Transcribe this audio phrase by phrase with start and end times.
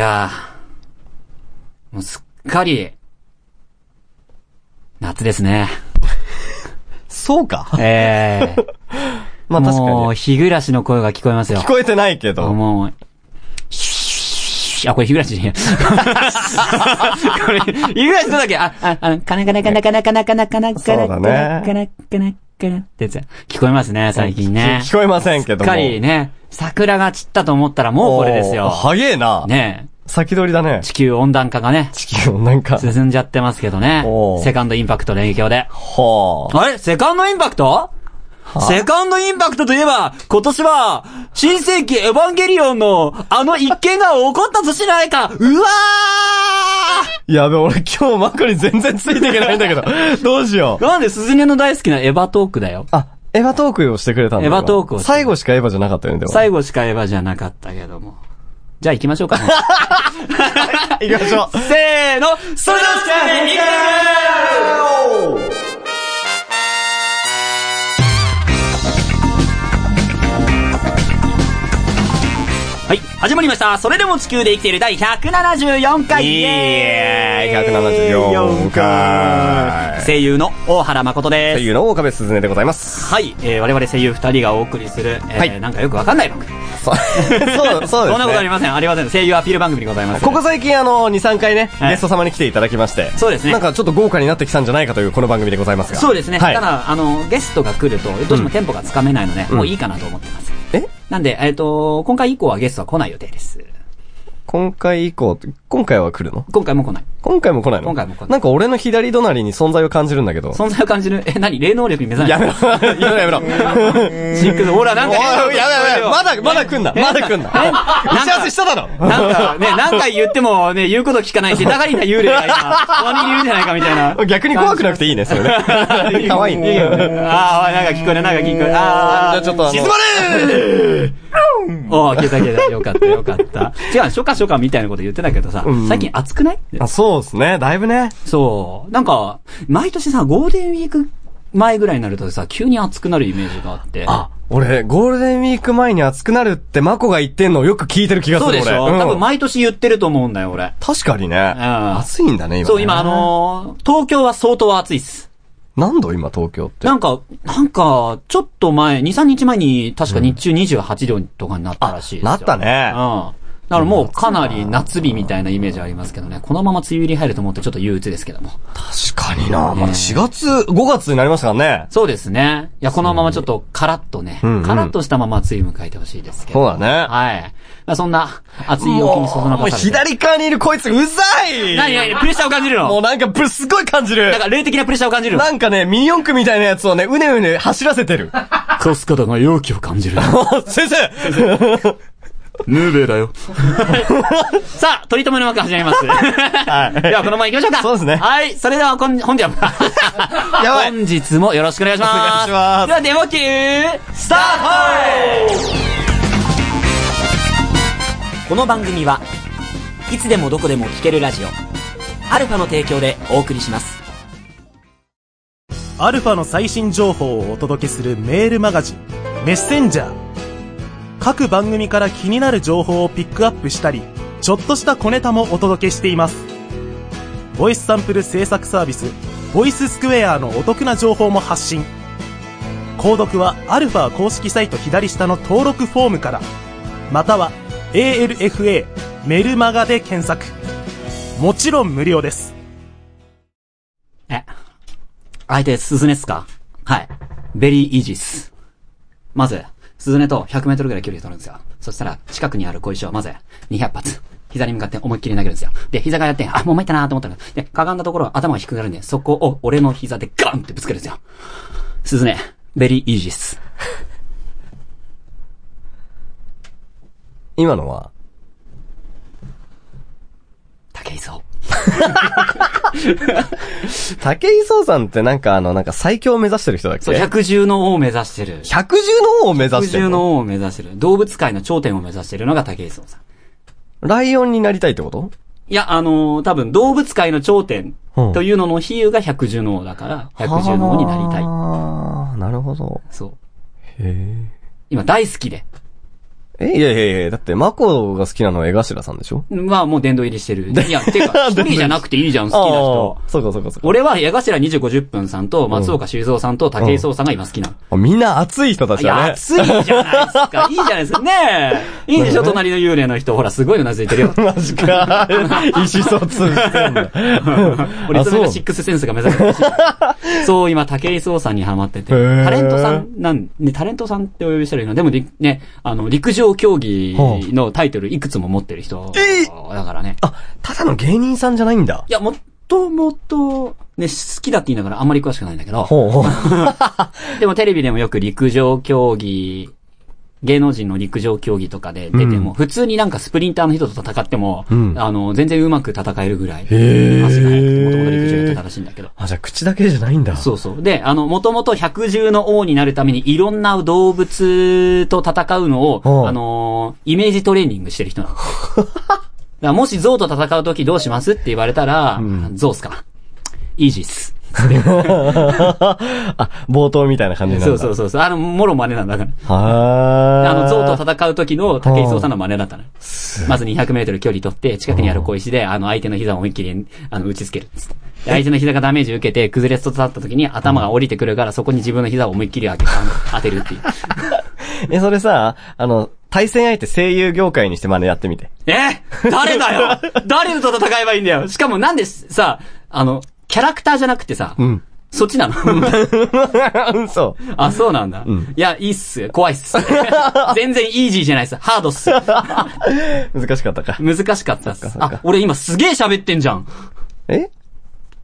[0.00, 2.90] やー、もうすっかり、
[4.98, 5.68] 夏ですね。
[7.06, 8.66] そうかええ
[9.50, 10.16] まあ確かもう、に。
[10.16, 11.66] 日暮らしの声が聞こえますよ聞。
[11.66, 12.54] こえてないけど。
[12.54, 12.94] もう、
[14.86, 15.60] あ、これ日暮らしじゃねえ。
[17.44, 23.20] これ、日暮らしだっけあ、あ、あ、かなかなかなかなかなかなかなかなかなねかなかなかなってやつ。
[23.48, 24.80] 聞こえますね、最近ね。
[24.82, 25.64] 聞こえませんけども。
[25.64, 28.70] すっかりね、桜が散ったと思ったらもうこれですよ。
[28.70, 29.44] 早えな。
[29.46, 30.80] ね先取りだね。
[30.82, 32.78] 地球温暖化がね、地球なんか。
[32.78, 34.04] 進んじゃってますけどね
[34.42, 35.68] セカンドインパクトの影響で。
[35.70, 36.62] はあ。
[36.62, 36.78] あれ？
[36.78, 37.90] セカンドインパクト？
[38.68, 45.68] セカンドインパクトといえば、今年は、新世紀エヴァンゲリオンの、あの一件が起こったとしないかうわ
[47.28, 49.84] やべ、俺今日マコに全然ついていけないんだけど。
[50.24, 50.88] どうしようー。
[50.88, 52.86] なんで鈴音の大好きなエヴァトークだよ。
[52.90, 54.46] あ、エヴァトークをしてくれたんだ。
[54.46, 56.32] エヴァトークを最後しかエヴァじゃなかったよね、でも。
[56.32, 58.16] 最後しかエヴァじゃなかったけども。
[58.80, 59.44] じゃあ行きましょうかね。
[61.06, 61.58] 行きましょう。
[61.68, 63.46] せーの、それではスキャン
[65.36, 65.49] 行く
[73.20, 73.76] 始まりました。
[73.76, 81.58] それでも地球で生きている第174回イエーイ174回声優の大原誠です。
[81.58, 83.04] 声優の岡部すずねでございます。
[83.12, 86.50] はい、えー、我々声優二人がお送りする、えーはいなんかよくわかんない番組。
[86.82, 87.88] そう、そう、そうですね。
[87.88, 88.74] そんなことありません。
[88.74, 89.10] ありません。
[89.10, 90.24] 声優アピール番組でございます。
[90.24, 93.10] ここ最近あの、2、3回ね、はいゲスト様に来ていただきまして。
[93.18, 96.00] そうですねなんかちょっと豪華になってきたんじゃないかというこの番組でございますが。
[96.00, 96.38] そうですね。
[96.38, 96.54] はい。
[96.54, 100.50] ただ、あの、ゲストが来ると、どうしてもテンポがつかめないので、もういいかなと思ってます。
[100.72, 100.99] え？
[101.10, 103.58] なんで、えっ、と、今回以降はゲストは来ない予定です。
[104.52, 106.44] 今回以降、今回は来るの？
[106.50, 107.04] 今回も来ない。
[107.22, 107.86] 今回も来ないの？
[107.86, 110.50] 今回も来ないなんか俺の左隣に存在を感じるんだけど。
[110.50, 111.22] 存在を感じる？
[111.30, 111.60] え、何？
[111.60, 113.40] 霊能力に目覚めやめろ、やめろ、 やめろ。
[114.34, 116.10] シンクス、ほら、なんかやめろ、やめろ。
[116.10, 116.92] まだ、まだ来んな。
[116.96, 117.50] えまだ来んな。
[117.64, 119.06] え打ち合わせしただろ。
[119.06, 124.16] なんかね、何回言ってもね、言うこと聞かないし、高りな幽霊が今、隣にいるんじゃないかみたいな。
[124.26, 125.58] 逆に怖くなくていいね、それね。
[126.28, 126.80] 可愛いね。
[127.30, 128.76] ああ、なんか聞こえる、なんか聞こえる。
[128.76, 131.12] ああ、じゃあちょっとあの静まれ
[131.90, 132.62] おー、消えた消えた。
[132.64, 133.72] よかったよかった。
[133.94, 136.58] 違う、初夏初夏みたいなこと言ってたけどさ、ん最近暑くない？
[136.78, 137.58] あ、そうですね。
[137.58, 138.10] だいぶね。
[138.24, 138.90] そう。
[138.90, 141.10] なんか、毎年さ、ゴールデンウィーク
[141.52, 144.04] 前ぐらいになるとさ、急に暑くなるイメージがあって。
[144.08, 148.94] あ、俺、ゴールデンウィーク前に暑くなるってマコが言ってんのをよく聞いてる気がする、そうでしょ、俺。
[148.94, 150.74] うん多分毎年言ってると思うんだよ、俺。
[150.80, 151.36] 確かにね。
[151.36, 152.64] ん暑いんだね、今ね。
[152.64, 155.29] そう、今あのー東京は相当暑いっす。
[155.76, 156.86] 何度今、東京って？
[156.86, 162.30] なんか、なんか、ちょっと前、2、3日前に、確か日中28度とかになったらしいですよ。
[162.30, 163.40] なったねうん。
[163.70, 166.40] だからもうかなり夏日みたいなイメージありますけどね。
[166.42, 168.50] このまま梅雨入り入ると思ってちょっと憂鬱ですけども。
[168.74, 169.72] 確かにな。
[169.76, 171.86] まだ4月、5月になりましたからね。
[171.90, 172.72] そうですね。
[172.80, 176.58] いや、このままちょっとカラッとね、うんうんカラッとしたまま梅雨迎えてほしいですけど。
[176.68, 177.54] そうだねはい。
[177.90, 179.98] まあ、そんな、暑い陽気にそそのもうかされて。
[179.98, 181.00] 左側にいるこいつうざ
[181.48, 182.20] い何何？
[182.20, 182.86] プレッシャーを感じるの？
[182.88, 184.40] もうなんかぶすごい感じるなん。
[184.40, 185.42] か霊的なプレッシャーを感じるの？
[185.42, 188.30] なんかね、ミニ四駆みたいなやつをね、うねうね走らせてる。
[188.80, 190.18] コスカダが容器を感じる。
[190.68, 191.96] 先生
[192.66, 193.30] ヌーベだよ。
[194.66, 196.06] さあ、取り留めの幕始まります。
[196.06, 197.82] はいでは、このまま行きましょうか。
[197.82, 198.54] そうですねはい。
[198.54, 199.50] それでは、こん、本日は、
[200.62, 202.12] やばい本日もよろしくお願いします。
[202.12, 203.38] お願いしますでは、デモ級、
[204.14, 204.40] スター
[206.04, 206.09] ト
[208.50, 209.20] この番組は、
[210.12, 211.46] いつでもどこでも聞けるラジオ、
[212.34, 214.00] アルファの提供でお送りします。
[215.98, 218.96] アルファの最新情報をお届けするメールマガジン、
[219.46, 220.12] メッセンジャー。
[221.20, 224.02] 各番組から気になる情報をピックアップしたり、
[224.40, 226.34] ちょっとした小ネタもお届けしています。
[227.56, 229.12] ボイスサンプル制作サービス、
[229.54, 231.84] ボイススクエアのお得な情報も発信。
[232.98, 236.40] 購読はアルファ公式サイト左下の登録フォームから、
[237.12, 237.52] または
[237.92, 238.86] ALFA
[239.26, 240.44] メルマガで検索。
[241.40, 242.54] もちろん無料です。
[244.28, 244.44] え、
[245.48, 246.46] 相手、スズネっすか？
[246.84, 247.08] はい。
[247.56, 248.52] ベリーイージーっす。
[249.34, 249.64] まず、
[249.98, 251.58] スズネと100メートルぐらい距離を取るんですよ。
[251.80, 253.32] そしたら、近くにある小石をまず、
[253.70, 254.22] 200発。
[254.50, 255.70] 膝に向かって思いっきり投げるんですよ。
[255.90, 261.18] で、膝がやって、あ、もう参ったなと思ったら、で、かがんだところ、頭が低くなるんで、そこを俺の膝でガンってぶつけるんですよ。
[262.04, 262.36] スズネ、
[262.76, 263.60] ベリーイージーっす。
[267.60, 268.10] 今のは、
[270.92, 271.42] 竹井壮。
[274.20, 277.04] 竹井壮さんってなんかあの、なんか最強を目指してる人だっけ？
[277.04, 278.60] そう、百獣の王を目指してる。
[278.64, 280.10] 百獣の王を目指百してるの？
[280.10, 280.90] 獣の王を目指してる。
[280.98, 283.20] 動物界の頂点を目指してるのが竹井壮さん。
[284.08, 285.30] ライオンになりたいってこと？
[285.68, 291.44] いや、あのー多分動物界の頂点うんというのの比喩が百獣の王だから、百獣の王になりたい。
[291.44, 293.00] ああ、なるほど。
[293.10, 293.32] そう。
[294.00, 294.46] へ
[294.90, 295.64] 今大好きで。
[296.62, 299.44] え、いやいやいや、だって、マコが好きなのは江頭さんでしょ？
[299.50, 300.70] まあもう殿堂入りしてる。
[300.70, 303.18] いや、てか、 一人じゃなくていいじゃん、好きな人。
[303.28, 303.88] そうかそうかそうか。
[303.88, 307.74] 俺は矢頭250分さんと松岡修造さんと武井壮さんが今好きなの。
[307.90, 309.30] あみんな熱い人たちいや、だね。
[309.30, 309.84] 熱いじゃない
[310.26, 310.68] ですか。
[310.70, 311.18] いいじゃないですか。
[311.20, 311.30] ね
[312.08, 312.12] え。
[312.12, 313.34] いいでしょ、隣の幽霊の人。
[313.34, 314.34] ほら、すごいうなずいてるよ。
[314.36, 315.26] マジか。
[315.30, 315.34] 意
[315.78, 317.10] 思疎通してんだ。
[318.08, 319.54] 俺、あそれがシックスセンスが目指せる。
[320.44, 322.12] そう、今、武井壮さんにハマってて。
[322.12, 324.94] タレントさんなん、ね、タレントさんってお呼びしたらいいの？
[324.94, 327.16] でもり、ね、あの、陸上競技
[327.52, 329.12] のタイトルいくつも持ってる人。
[329.70, 330.16] だからね。
[330.20, 332.04] あ、ただの芸人さんじゃないんだ。
[332.08, 332.34] いや、も
[332.68, 335.84] ともと、ね、好きだって言いながらあんまり詳しくないんだけど。
[335.84, 336.24] ほうほう。
[337.40, 339.70] でもテレビでもよく陸上競技、
[340.42, 349.10] 芸能人の陸上競技とかで出ても、普通になんかスプリンターの人と戦っても、うんあの、全然うまく戦えるぐらい、足が速くて、もともと陸上やってたらしいんだけど。
[349.16, 350.36] あ、じゃあ口だけじゃないんだ。
[350.36, 350.82] そうそう。
[350.82, 358.28] で、あの、もともと百獣の王になるためにいろんな動物と戦うのを、うんあのーイメージトレーニングしてる人な
[359.62, 359.72] の。
[359.74, 363.04] もし象と戦うときどうしますって言われたら、ん象っすか。
[363.76, 364.34] イージーっす。
[366.36, 367.80] あ、冒頭みたいな感じになるんだ。
[367.80, 368.22] そうそうそうそう。
[368.22, 369.54] あの、もろ真似なんだから。
[369.54, 372.82] はあの、象とと戦う時の武井壮さんの真似だったの。
[373.48, 377.68] まず200メートル距離取って、近くにある小石で、あの、相手の膝を思いっきり、あの、打ちつける
[378.26, 382.84] 相手の膝がダメージ受けて、崩れそうとった時に頭が降りてくるから、そこに自分の膝を思いっきり当て
[383.30, 383.80] 当てるっていう。
[384.90, 388.50] え、それさ、あの、対戦相手声優業界にして真似やってみて。
[388.66, 389.02] え？
[389.30, 390.00] 誰だよ？
[390.26, 391.48] 誰と戦えばいいんだよ？
[391.48, 393.20] しかもなんでさ、あの、
[393.50, 394.82] キャラクターじゃなくてさ、うん。
[395.10, 395.54] そっちなの？
[397.04, 397.36] 嘘。
[397.56, 398.20] あ、そうなんだ。
[398.20, 399.28] んいや、いいっす。
[399.30, 399.76] 怖いっす。
[400.54, 401.56] 全然イージーじゃないっす。
[401.56, 402.10] ハードっす。
[403.34, 403.96] 難しかったか。
[403.98, 406.66] 難しかったっすそっっかあ、俺今すげえ喋ってんじゃん。
[407.26, 407.50] え？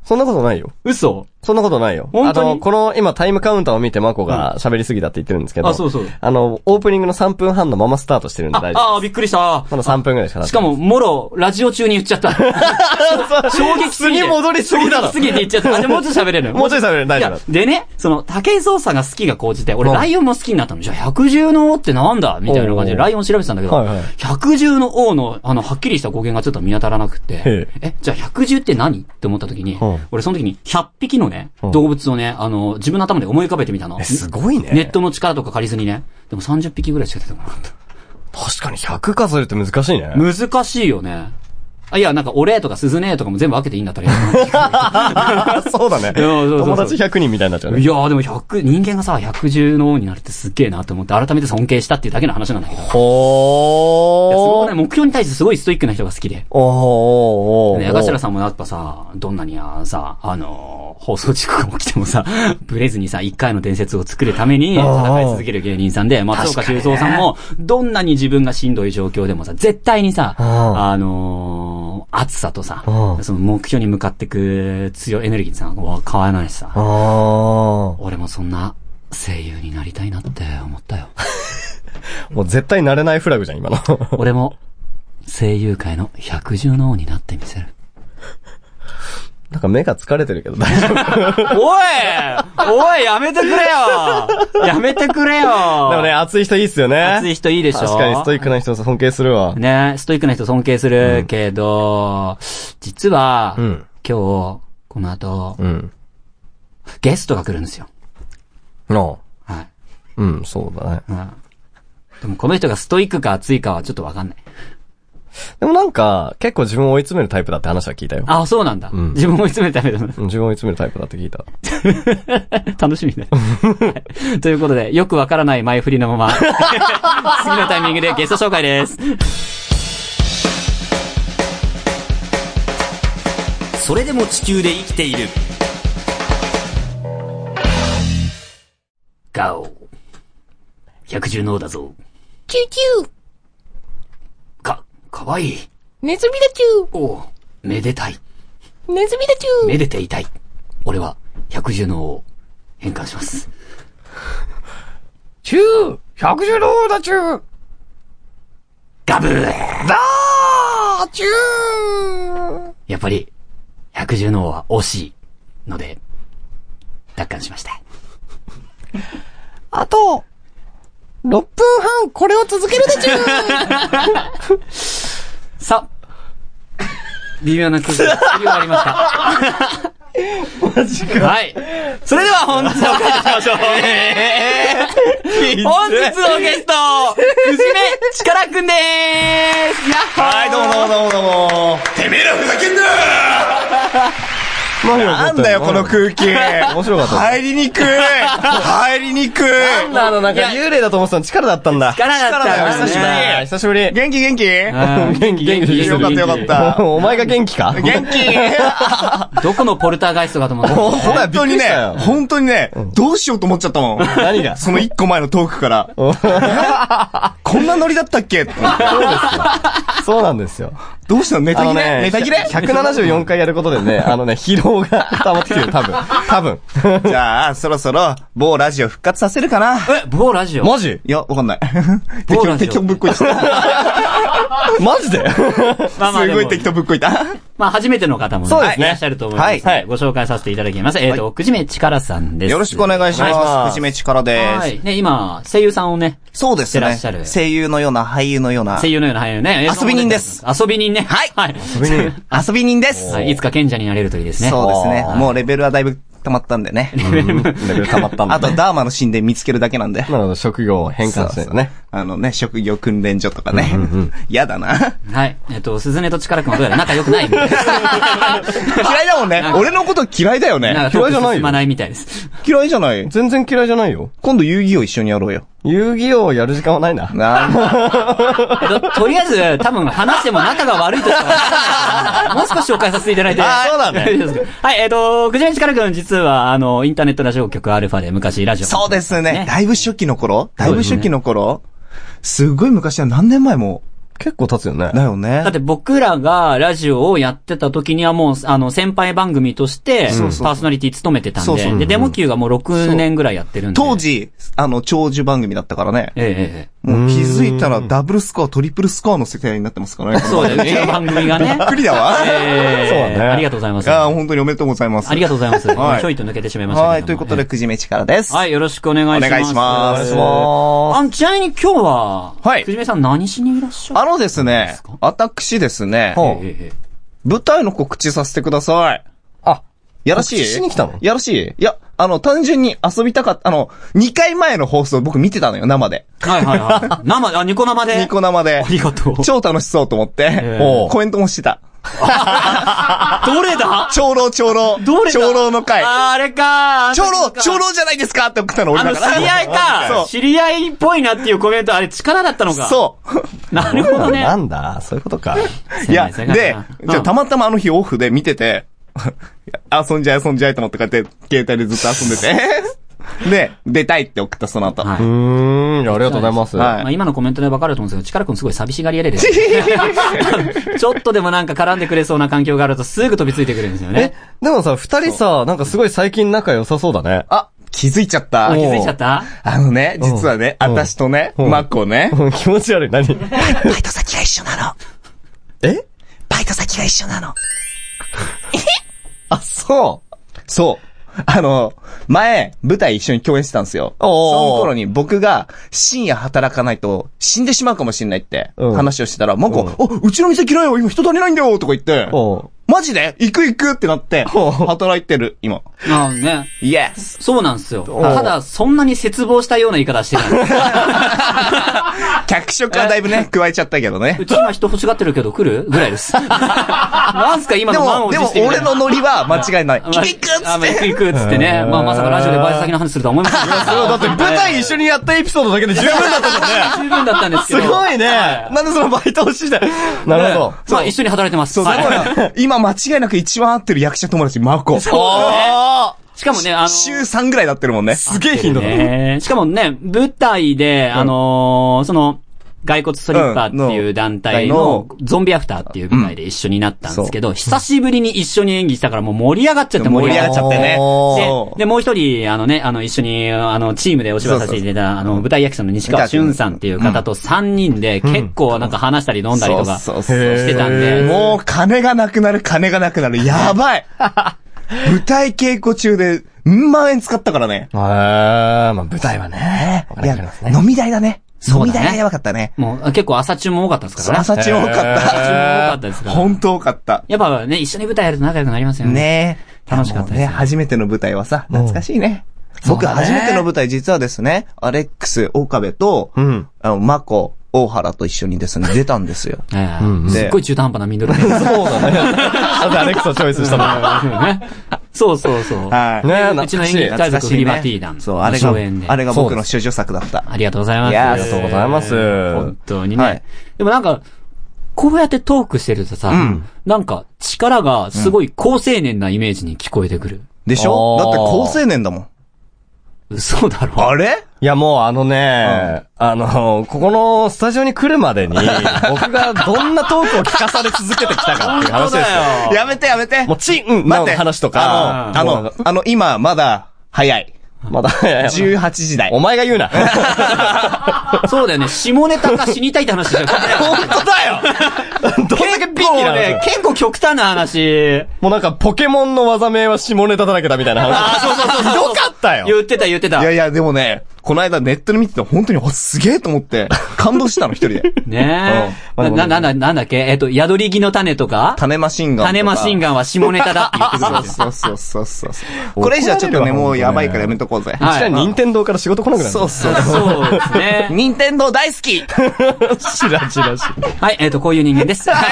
[0.04, 0.70] そんなことないよ。
[0.84, 2.08] 嘘そんなことないよ。
[2.12, 2.50] 本当に？
[2.50, 5.68] あの、この今タイムカウンターを見てマコが喋りすぎたって言ってるんですけど。
[5.68, 8.94] あそうそうあの、オープニングの3分半のままスタートしてるんであ大、丈夫。
[8.96, 9.38] あー、びっくりした。
[9.38, 12.32] まだ3分ぐらいしか経ってしかも、もろ、ラジオ中に言っちゃった。
[13.50, 14.22] 衝撃すぎて。
[14.22, 15.74] 次戻りすぎだろ衝撃すぎて言っちゃった。
[15.76, 20.80] あ、でももうちょっと喋れるもうちょい喋れる大丈夫でね、その、武井壮さんが好きが高じて、俺、うんライオンも好きになったの。
[20.82, 22.38] じゃあ、百獣の王ってなんだ？
[22.42, 29.00] みたいな感じで、ライオン調べてたんだけど、はいはい百獣の王の、あの、はっきりした語源がちょっと見当たらなくてへ、え、じゃあ、百獣って何？
[29.00, 33.98] って思った時にうん、俺、その時に、100匹のねう、ん動物をね、あの、自分の頭で思い浮かべてみたの。
[34.00, 34.70] え、すごいね。
[34.72, 36.02] ネットの力とか借りずにね。
[36.30, 37.70] でも30匹ぐらいしか出てこなかった。
[38.38, 40.12] 確かに100数えるって難しいね。
[40.16, 41.30] 難しいよね。
[41.90, 46.12] あ、いや、なんか、俺とか鈴ねとかも全部分けていいんだったらいい そうだね。
[46.14, 47.80] 友達100人みたいになっちゃうね。
[47.80, 52.80] いやーでも100、人間がさ、百獣の王になるってすっげえなと思って、改めて尊敬したっていうだけの話なんだけど。
[52.80, 54.66] いや、すごほー。
[54.66, 56.44] くね、目標に対してすごいストイックな人が好きで。
[56.50, 56.72] おーおー
[57.74, 57.78] おー。
[57.78, 62.24] ね、矢頭さんもやっぱさ、どんなにやさ、あのー放送事故が起きてもさ、
[62.66, 70.96] ブレずにさ、一回の伝説を作るために戦い続ける芸人さんで、松岡修造さんも、どんなに自分がしんどい状況でもさ、絶対にさ、うんあ
[71.76, 76.70] のー熱さとさう、んその目標に向かってく強いエネルギーってさ、わ変わらないしさ。
[77.98, 78.74] 俺もそんな
[79.12, 81.08] 声優になりたいなって思ったよ。
[82.30, 83.78] もう絶対慣れないフラグじゃん、今の。
[84.18, 84.56] 俺も
[85.26, 87.68] 声優界の百獣の王になってみせる。
[89.56, 91.56] なんか目が疲れてるけど大丈夫。
[91.58, 91.82] おい
[92.68, 97.02] おいやめてくれよやめてくれよでもね、熱い人いいっすよね。
[97.02, 99.54] 熱い人いいでしょ確かにストイックな人尊敬するわ。
[99.54, 102.36] ねストイックな人尊敬するけど、
[102.80, 105.90] 実は、うん今日、この後、うん。
[107.00, 107.86] ゲストが来るんですよ。
[108.90, 109.68] のはい。
[110.18, 111.02] うん、そうだね。
[111.08, 111.30] うん。
[112.20, 114.36] でもこの人がストイックか熱いかはちょっとわかんない。
[115.60, 118.24] でもなんか、結構自分を追い詰めるタイプだって話は聞いたよ。
[118.26, 118.90] あ、そうなんだ。
[118.90, 119.98] ん自分を追い詰めるためだ。
[119.98, 121.44] うん自分を追い詰めるタイプだって聞いた。
[122.86, 123.28] 楽しみね。
[123.30, 123.88] は
[124.34, 126.32] いということで、よくわからない前振りのまま、
[127.42, 128.98] 次のタイミングでゲスト紹介です。
[133.86, 135.28] それでも地球で生きている。
[139.32, 139.70] ガオ。
[141.08, 141.92] 百獣の王だぞ。
[142.46, 143.15] キューキュー
[145.16, 145.70] か、かわいい。
[146.02, 147.22] ネズミだチュおう
[147.62, 148.12] めでたい。
[148.86, 150.26] ーネズミだチューめでていたい。
[150.84, 151.16] 俺は、
[151.48, 152.24] 百獣の王を
[152.76, 153.48] 変換します。
[155.42, 157.42] チュー百獣の王だチュー
[159.06, 163.32] ガブーだーチューやっぱり、
[163.92, 165.14] 百獣の王は惜しい
[165.66, 165.98] ので、
[167.16, 167.80] 奪還しました。
[169.70, 170.24] あと、
[171.24, 171.48] 6分
[172.02, 175.05] 半これを続けるでチュー
[175.66, 176.84] さあ、
[177.42, 178.94] 微妙な空気が作り終わりました。
[180.76, 181.26] マジか。
[181.26, 181.52] はい。
[182.04, 183.56] それでは本日のお会いいたしましょう。
[185.64, 186.72] 本日のゲスト、
[187.14, 187.82] 藤目
[188.14, 191.80] 力くんでーすやっほーはい、どうもどうもどうもどうも。
[191.96, 194.35] てめえらふざけんな何が起こ
[194.86, 196.24] なんだよ、この空気。
[196.26, 197.16] 面白かった。
[197.16, 197.84] 入りにくい。
[197.84, 199.44] 入りにくい。
[199.44, 201.92] なんだ、あの、なんか幽霊だと思ってたの力だったんだ。
[201.94, 203.10] 力だった久しぶり。
[203.46, 203.90] 久しぶり。
[203.92, 204.44] 元気元気？
[204.46, 205.18] うん。
[205.18, 205.86] 元気元気。
[205.86, 206.84] よかったよかった。
[206.84, 207.74] お前が元気か？
[207.74, 208.18] 元気。
[209.42, 210.74] どこのポルターガイストかと思った。
[210.74, 211.64] 本当にね、
[211.98, 213.98] 本当にね、どうしようと思っちゃったもん。
[214.16, 214.56] 何が？
[214.56, 215.90] その一個前のトークから。
[217.42, 218.42] こんなノリだったっけ？
[218.42, 218.52] って
[220.04, 220.72] そうなんですよ。
[221.08, 221.42] どうしたの？
[221.42, 222.00] ネタ切れ？
[222.02, 225.94] ネタ切れ？174回やることでね、あのね、疲労が溜まってきてる、多分。
[226.28, 226.58] 多分。
[227.04, 229.76] じゃあ、そろそろ、某ラジオ復活させるかな？
[229.76, 230.64] え、某ラジオ？
[230.64, 231.00] マジ？
[231.04, 231.60] いや、わかんない。
[232.26, 233.10] 適当、某ラジオ適当ぶっこい
[234.80, 235.24] マジで？
[235.98, 237.26] まあまあでもごい適当ぶっこいた。
[237.58, 239.68] まあ、初めての方もねそうですねいらっしゃると思いますので。
[239.68, 240.98] はいご紹介させていただきます。
[240.98, 242.52] えっと、くじめちからさんです。
[242.52, 243.44] よろしくお願いしお願いしま。
[243.44, 244.58] ますす藤め力です。
[244.58, 244.80] はい。
[244.82, 247.24] ね、今、声優さんをね、そうですねしてらっしゃる。
[247.24, 248.88] 声優のような、俳優のような声。
[248.88, 249.68] 優のような俳優ね。
[249.80, 251.06] 遊び人です遊び人ね。
[251.08, 251.54] はいはい。
[251.74, 252.12] 遊び人。
[252.46, 253.14] 遊び人です。
[253.14, 253.30] はい。
[253.30, 254.50] いつか賢者になれるといいですね。
[254.50, 255.16] そうですねは。
[255.16, 256.90] もうレベルはだいぶ溜まったんでね。
[256.96, 260.00] レベル溜まったんだ、あと、ダーマの神殿見つけるだけなんで。
[260.00, 261.70] なるほど、職業を変換してるね。
[261.92, 263.70] あのね、職業訓練所とかね。
[264.28, 264.94] 嫌だな。
[265.12, 265.36] はい。
[265.50, 267.28] えっと、鈴音と力くんはどうやら仲良くない。
[267.30, 267.50] 嫌い
[269.06, 269.44] だもんね。
[269.54, 270.72] 俺のこと嫌いだよね。
[270.92, 272.28] 嫌いじゃないよないみたいです。
[272.46, 273.08] 嫌いじゃない？
[273.08, 274.10] 全然嫌いじゃないよ。
[274.20, 275.46] 今度遊戯王一緒にやろうよ。
[275.64, 277.10] 遊戯王やる時間はないな。
[277.14, 277.48] な
[278.80, 281.24] ととりあえず、多分話しても仲が悪いとしか。
[282.36, 283.42] もう少し紹介させていただいて。
[283.42, 284.00] あーそうだ
[284.62, 288.66] はい、えっと、くじめちからくん実は、あの、インターネットラジオ局アルファで昔ラジオ。
[288.66, 289.32] そうですね。
[289.32, 291.62] ねだいぶ初期の頃だいぶ初期の頃
[292.22, 293.82] すっごい昔は何年前も。
[294.18, 294.90] 結構経つよね。
[294.94, 295.52] だよねだっ。
[295.52, 303.76] て僕らがラジオをやってた時にはもう、あの、先輩番組として、そうそうパーソナリティ務めてたんそうそうで、で、デモ級がもう6年ぐらいやってるんで。
[303.76, 303.96] 当。
[303.96, 306.12] 時、あの、長寿番組だったからね。
[306.16, 310.20] ええええもう気づいたらダブルスコア、トリプルスコアの世界になってますからね。
[310.20, 311.56] そうだよ、うちの番組がね。
[311.58, 312.16] びっくりだわ。
[312.24, 313.86] ええそうだねありがとうございます。
[313.86, 315.10] いやー本当におめでとうございます。
[315.10, 315.68] ありがとうございます。
[315.68, 318.32] はいちょいと抜けてしまいましたけどもはい、ということで、くじめちからです。
[318.32, 319.26] はい、よろしくお願いします。
[319.26, 326.14] お願いしますおあちなみに今日は、はいくじめさん何しにいらっしゃるあのですね、私ですね、
[327.24, 329.04] 舞台の告知させてください。
[329.42, 329.62] あ、
[330.04, 330.36] やらしい？
[330.36, 330.94] 告知しに来たの？
[331.00, 331.48] やらしい？
[331.58, 336.04] いや、あの、単純に遊びたかった、あの、2回前の放送僕見てたのよ、生で。
[336.20, 337.08] はいはいはい。
[337.08, 337.96] 生、あ、ニコ生で？
[337.96, 338.68] ニコ生であ。
[338.68, 339.24] りがとう。
[339.24, 341.60] 超楽しそうと思ってコメントもしてた。
[343.26, 343.88] どれだ？
[343.92, 344.76] 長老長老。
[344.84, 345.20] どれだ？
[345.20, 345.82] 長老の回。
[345.84, 349.12] あー、あれか長老か長老じゃないですかって送ったの俺だから。
[349.14, 352.66] 知り合い そかう知り合いっぽいなっていうコメント、あれ力だったのか。
[352.66, 352.96] そ
[353.52, 353.54] う。
[353.54, 354.22] なるほどね。
[354.24, 354.80] なんだ？
[354.82, 355.36] そういうことか。
[355.88, 358.66] いや、でじゃあたまたまあの日オフで見てて、
[359.90, 362.76] 遊んじゃい遊んじゃいと思ってこうやって携帯でずっと遊んでて。
[363.30, 364.82] で、出たいって送ったその後。
[364.82, 366.56] はいうーん、ありがとうございます。
[366.56, 369.34] はいまあ、今のコメントでわかると思うんですけど、力くんすごい寂しがり屋でですね
[370.78, 377.26] ちょっとでもなんか絡んでくれそうな環境があるとすぐ飛びついてくるんですよえね。、でもさ、二人さ、なんかすごい最近仲良さそうだね。
[377.28, 378.50] あ、気づいちゃった。
[378.50, 379.22] あ、気づいちゃった？
[379.44, 382.90] あのね、実はね、うん私とね、うんマコね、うん気持ち悪い。
[382.90, 383.06] 何？
[383.14, 383.14] バ
[383.78, 384.72] イト先が一緒なの。
[385.62, 385.84] え？
[386.28, 387.32] バイト先が一緒なの。
[389.30, 390.16] あ、そう。
[390.46, 390.86] そう。
[391.24, 391.72] あの、
[392.08, 393.94] 前、舞台一緒に共演してたんですよ。
[393.98, 402.08] その頃に僕が深夜働かないと死んでしまうかもしれないってうん話をしてたら、マコ、うんお、うちの店嫌いよ今人足りないんだよとか言って、
[402.66, 403.14] マジで？
[403.20, 405.60] 行く行くってなって、働いてる、今。
[405.88, 406.48] あね。
[406.60, 407.84] イエスそうなんですよ。
[407.88, 410.26] おただ、そんなに絶望したような言い方してない。
[412.26, 414.26] 脚色はだいぶね、加えちゃったけどねう。
[414.26, 415.64] ち今人欲しがってるけど来る？
[415.68, 416.12] ぐらいです。
[416.18, 419.80] なんすか今でも、の満をでも持してみたいな俺のノリは間違いない。
[419.80, 420.88] まあ行く行くっつあまあ行くって。
[420.88, 421.64] 行くっつってね。
[421.70, 423.66] まあまさかラジオでバイト先の話するとは思いませんでした。
[423.72, 426.46] そう、だって舞台一緒にやったエピソードだけで十分だったもんね。
[426.76, 427.62] 十分だったんですけど。
[427.62, 428.48] すごいね。
[428.50, 429.60] なんでそのバイトをして
[430.06, 430.54] なるほど。
[430.70, 431.54] まあ一緒に働いてます。
[431.54, 431.90] そう、だはいか
[432.22, 434.78] ら、今間違いなく一番合ってる役者友達、マコ。
[434.78, 437.94] あしかもね、あの、週3ぐらいなってるもんね。
[437.94, 438.66] すげえ頻度だ。
[438.66, 442.20] ねしかもね、舞台で、あのーその、
[442.66, 450.76] 骸骨ストリッパーっていう団体のゾンビアフターっていう舞台で一緒になったんですけど、久しぶりに一緒に演技したからもう盛り上がっちゃって盛り上がっちゃってね。
[450.78, 463.24] おで、で、もう一人、あのね、あの、一緒に、あの、チームでお芝居させていただいた、あの、舞台役者の西川俊さんっていう方と三人で、結構なんか話したり飲んだりとか、してたんへで、もう金がなくなる、金がなくなる。
[463.24, 463.86] やばい。
[464.90, 467.68] 舞台稽古中で、うん万円使ったからね。
[467.72, 469.88] へー、まあ舞台はね。
[470.02, 470.16] いや、
[470.48, 471.22] 飲み代だね。
[471.38, 472.52] そうだねやばかったね。
[472.56, 474.20] もう結構朝中も多かったですからね。
[474.20, 475.74] 朝中多かっ朝中も多かた。
[475.74, 476.16] ったですから。
[476.16, 477.04] 本当多かった。
[477.08, 478.94] やっぱね、一緒に舞台やると仲良くなりますよね。
[478.94, 479.38] ね
[479.68, 482.24] 楽しかったですね、初めての舞台はさ、懐かしいね。
[482.66, 486.48] 僕、初めての舞台実はですね、アレックス、岡部と、うん。
[486.60, 487.34] あの、マコ、
[487.64, 489.38] 大原と一緒にですね、出たんですよ。
[490.08, 491.92] すっごい中途半端なミドルネームそうだね。
[492.62, 494.02] なぜアレックスをチョイスしたのか。
[494.26, 494.40] ね
[494.92, 495.68] そうそうそう。
[495.68, 496.06] はい。
[496.06, 498.00] ねうちの演劇大族フリバティー団。
[498.00, 500.24] そう、あれが初演で、あれが僕の主女作だった。
[500.28, 500.90] ありがとうございます。
[500.92, 503.04] いやありがとうございます本当にね。
[503.04, 503.22] はい
[503.58, 504.00] でもなんか、
[504.74, 510.20] こうやってトークしてるとさ、んなんか力がすごい高青年なイメージに聞こえてくる。
[510.46, 510.98] でしょ？
[510.98, 512.06] だって高青年だもん。
[513.08, 514.24] 嘘だろあれ？
[514.46, 518.38] いやもうあのね、あの、ここのスタジオに来るまでに、
[518.88, 522.54] 僕がどんなトークを聞かされ続けてきたかっていう話ですよ。
[522.54, 527.32] やめてやめてもうチンの話とか、あの、あの、あの、今、まだ、早い。
[527.68, 529.10] まだ、いやいや18時台。
[529.12, 529.68] お前が言うな。
[531.28, 531.66] そうだよね。
[531.66, 533.26] 下ネタが死にたいって話でしょ。
[533.26, 534.40] 本当だよ
[535.16, 538.04] どんだけピンキーなのね、結構極端な話。
[538.20, 540.94] もうなんかポケモンの技名は下ネタだらけだみたいな話。
[540.94, 542.46] あそうそうそうそうひどかったよ。
[542.46, 543.20] 言ってた言ってた。
[543.20, 547.82] いやいや、でもね、この間ネットで見てて本当に、あ、すげえと思って、 感動したの、一人で。
[548.06, 549.02] ねえ。
[549.02, 549.98] うんな、な、な、なんだっけ？
[549.98, 551.54] えっと、宿り木の種とか？
[551.58, 552.26] 種マシンガン。
[552.26, 554.50] 種マシンガンは下ネタだって言ってくるんですよ。
[554.50, 555.80] そうそうそうそう。
[555.80, 557.76] これ以上はちょっとね、もうやばいからやめとこうぜ。
[557.78, 559.30] はいうちら任天堂から仕事来なくなる。
[559.30, 559.74] そうそう。
[559.74, 560.88] そうですね。
[560.90, 562.04] 任天堂大好きし
[563.08, 563.62] らちらし。
[564.00, 565.08] はい、えっ、と、こういう人間です。
[565.08, 565.26] はい